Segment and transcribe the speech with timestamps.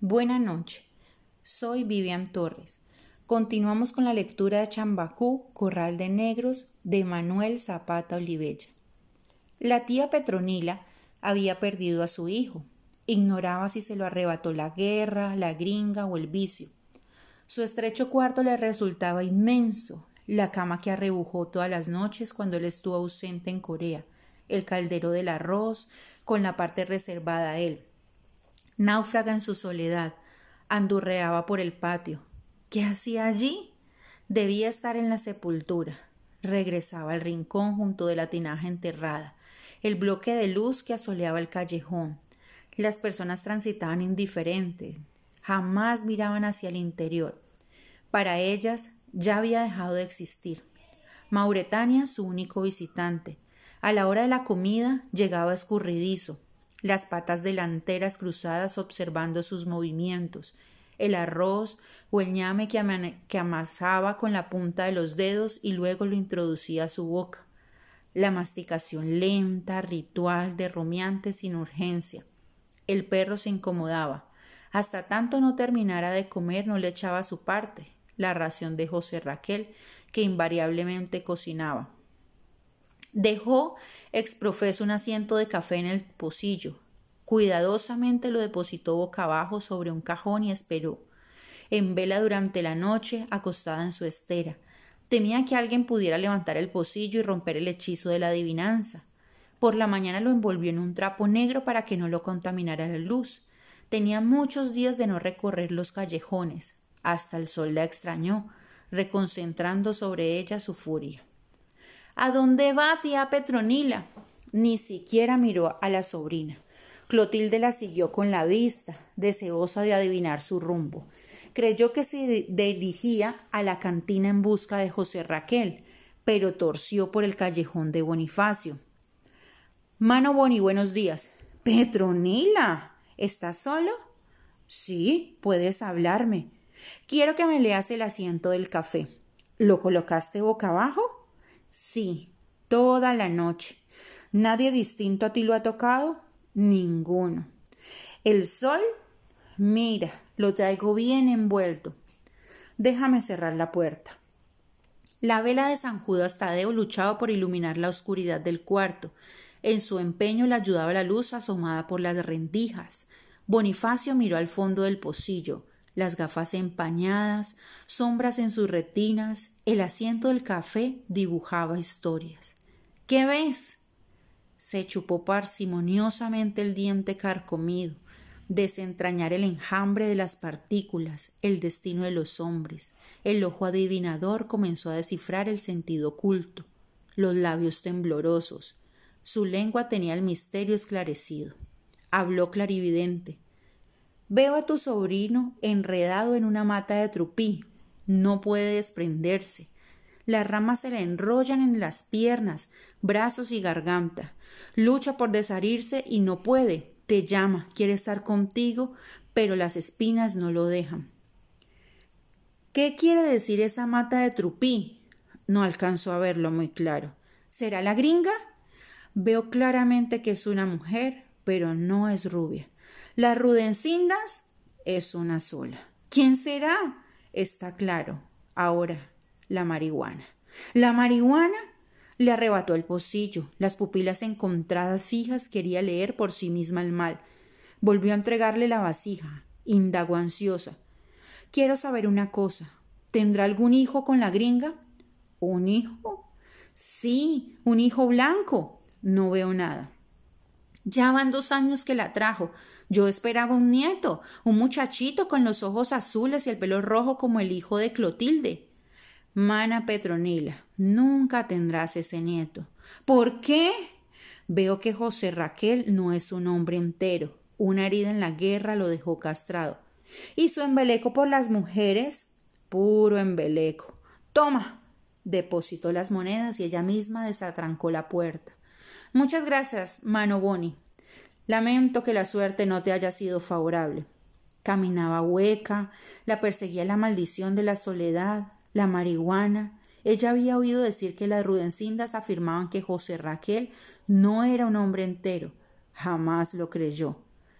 [0.00, 0.84] Buena noche.
[1.42, 2.80] Soy Vivian Torres.
[3.24, 8.66] Continuamos con la lectura de Chambacú, Corral de Negros, de Manuel Zapata Olivella.
[9.58, 10.84] La tía Petronila
[11.22, 12.66] había perdido a su hijo.
[13.06, 16.68] Ignoraba si se lo arrebató la guerra, la gringa o el vicio.
[17.46, 22.66] Su estrecho cuarto le resultaba inmenso, la cama que arrebujó todas las noches cuando él
[22.66, 24.04] estuvo ausente en Corea,
[24.48, 25.88] el caldero del arroz,
[26.26, 27.86] con la parte reservada a él,
[28.76, 30.14] náufraga en su soledad,
[30.68, 32.20] andurreaba por el patio.
[32.68, 33.72] ¿Qué hacía allí?
[34.26, 36.00] Debía estar en la sepultura.
[36.42, 39.36] Regresaba al rincón junto de la tinaja enterrada,
[39.82, 42.18] el bloque de luz que asoleaba el callejón.
[42.74, 44.96] Las personas transitaban indiferentes,
[45.42, 47.40] jamás miraban hacia el interior.
[48.10, 50.64] Para ellas ya había dejado de existir.
[51.30, 53.38] Mauretania, su único visitante.
[53.80, 56.40] A la hora de la comida llegaba escurridizo,
[56.82, 60.54] las patas delanteras cruzadas observando sus movimientos,
[60.98, 61.78] el arroz
[62.10, 66.84] o el ñame que, amasaba con la punta de los dedos y luego lo introducía
[66.84, 67.46] a su boca.
[68.14, 72.24] La masticación lenta, ritual, de rumiante sin urgencia.
[72.86, 74.30] El perro se incomodaba.
[74.72, 79.20] Hasta tanto no terminara de comer no le echaba su parte, la ración de José
[79.20, 79.74] Raquel,
[80.12, 81.95] que invariablemente cocinaba.
[83.18, 83.76] Dejó
[84.12, 86.78] exprofeso un asiento de café en el pocillo.
[87.24, 91.00] Cuidadosamente lo depositó boca abajo sobre un cajón y esperó.
[91.70, 94.58] En vela durante la noche, acostada en su estera.
[95.08, 99.06] Temía que alguien pudiera levantar el pocillo y romper el hechizo de la adivinanza.
[99.60, 102.98] Por la mañana lo envolvió en un trapo negro para que no lo contaminara la
[102.98, 103.44] luz.
[103.88, 106.82] Tenía muchos días de no recorrer los callejones.
[107.02, 108.50] Hasta el sol la extrañó,
[108.90, 111.24] reconcentrando sobre ella su furia.
[112.18, 114.06] ¿A dónde va, tía Petronila?
[114.50, 116.56] Ni siquiera miró a la sobrina.
[117.08, 121.06] Clotilde la siguió con la vista, deseosa de adivinar su rumbo.
[121.52, 125.84] Creyó que se dirigía a la cantina en busca de José Raquel,
[126.24, 128.78] pero torció por el callejón de Bonifacio.
[129.98, 131.34] Mano Boni, buenos días.
[131.64, 133.92] Petronila, ¿estás solo?
[134.66, 136.48] Sí, puedes hablarme.
[137.06, 139.06] Quiero que me leas el asiento del café.
[139.58, 141.15] ¿Lo colocaste boca abajo?
[141.78, 142.32] Sí,
[142.68, 143.76] toda la noche.
[144.32, 146.22] ¿Nadie distinto a ti lo ha tocado?
[146.54, 147.48] Ninguno.
[148.24, 148.80] El sol,
[149.58, 151.94] mira, lo traigo bien envuelto.
[152.78, 154.18] Déjame cerrar la puerta.
[155.20, 159.12] La vela de San Judas Tadeo luchaba por iluminar la oscuridad del cuarto.
[159.62, 163.10] En su empeño le ayudaba la luz asomada por las rendijas.
[163.46, 165.66] Bonifacio miró al fondo del pocillo
[165.96, 172.56] las gafas empañadas, sombras en sus retinas, el asiento del café dibujaba historias.
[173.06, 173.86] ¿Qué ves?
[174.56, 177.94] Se chupó parsimoniosamente el diente carcomido,
[178.48, 182.94] desentrañar el enjambre de las partículas, el destino de los hombres.
[183.24, 186.66] El ojo adivinador comenzó a descifrar el sentido oculto,
[187.16, 188.76] los labios temblorosos.
[189.22, 191.54] Su lengua tenía el misterio esclarecido.
[192.10, 193.38] Habló clarividente.
[194.28, 197.64] Veo a tu sobrino enredado en una mata de trupí.
[198.06, 199.68] No puede desprenderse.
[200.24, 202.72] Las ramas se le enrollan en las piernas,
[203.02, 204.34] brazos y garganta.
[204.74, 206.92] Lucha por desharirse y no puede.
[207.06, 208.94] Te llama, quiere estar contigo,
[209.32, 211.08] pero las espinas no lo dejan.
[212.72, 215.02] ¿Qué quiere decir esa mata de trupí?
[215.46, 217.14] No alcanzo a verlo muy claro.
[217.48, 218.32] ¿Será la gringa?
[219.14, 222.68] Veo claramente que es una mujer, pero no es rubia.
[223.16, 224.50] Las rudencindas
[224.84, 225.80] es una sola.
[226.10, 227.02] ¿Quién será?
[227.32, 228.20] Está claro.
[228.54, 229.10] Ahora,
[229.48, 230.22] la marihuana.
[230.74, 231.56] La marihuana
[232.18, 237.18] le arrebató el pocillo, las pupilas encontradas fijas quería leer por sí misma el mal.
[237.80, 240.76] Volvió a entregarle la vasija, indagó ansiosa.
[241.50, 242.70] Quiero saber una cosa.
[243.12, 244.74] ¿Tendrá algún hijo con la gringa?
[245.40, 246.30] ¿Un hijo?
[246.74, 248.82] Sí, un hijo blanco.
[249.00, 249.90] No veo nada.
[250.84, 252.52] Ya van dos años que la trajo.
[252.88, 257.40] Yo esperaba un nieto, un muchachito con los ojos azules y el pelo rojo como
[257.40, 258.68] el hijo de Clotilde.
[259.34, 262.66] Mana Petronila, nunca tendrás ese nieto.
[263.04, 263.72] ¿Por qué?
[264.48, 267.36] Veo que José Raquel no es un hombre entero.
[267.58, 269.78] Una herida en la guerra lo dejó castrado.
[270.36, 272.34] ¿Y su embeleco por las mujeres?
[272.68, 273.98] Puro embeleco.
[274.32, 274.82] Toma.
[275.24, 278.52] Depositó las monedas y ella misma desatrancó la puerta.
[279.12, 280.76] Muchas gracias, mano Boni.
[281.46, 284.04] Lamento que la suerte no te haya sido favorable.
[284.62, 285.92] Caminaba hueca,
[286.24, 289.80] la perseguía la maldición de la soledad, la marihuana.
[290.02, 293.70] Ella había oído decir que las rudencindas afirmaban que José Raquel
[294.08, 295.52] no era un hombre entero.
[295.92, 297.16] Jamás lo creyó.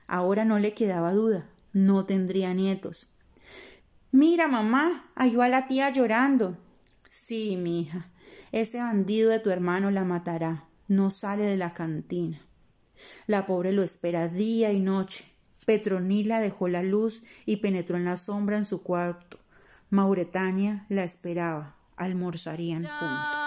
[0.08, 1.48] Ahora no le quedaba duda.
[1.72, 3.14] No tendría nietos.
[4.10, 6.56] Mira, mamá, ahí va la tía llorando.
[7.08, 8.10] Sí, mi hija,
[8.50, 10.64] ese bandido de tu hermano la matará.
[10.88, 12.45] No sale de la cantina.
[13.26, 15.24] La pobre lo espera día y noche.
[15.64, 19.38] Petronila dejó la luz y penetró en la sombra en su cuarto.
[19.90, 21.76] Mauretania la esperaba.
[21.96, 23.46] Almorzarían juntos.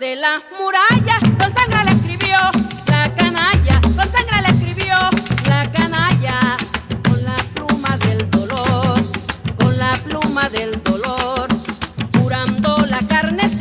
[0.00, 2.38] de las murallas, con sangre le escribió
[2.86, 4.96] la canalla, con sangre le escribió
[5.46, 6.40] la canalla,
[7.04, 8.98] con la pluma del dolor,
[9.58, 11.48] con la pluma del dolor,
[12.18, 13.59] curando la carne.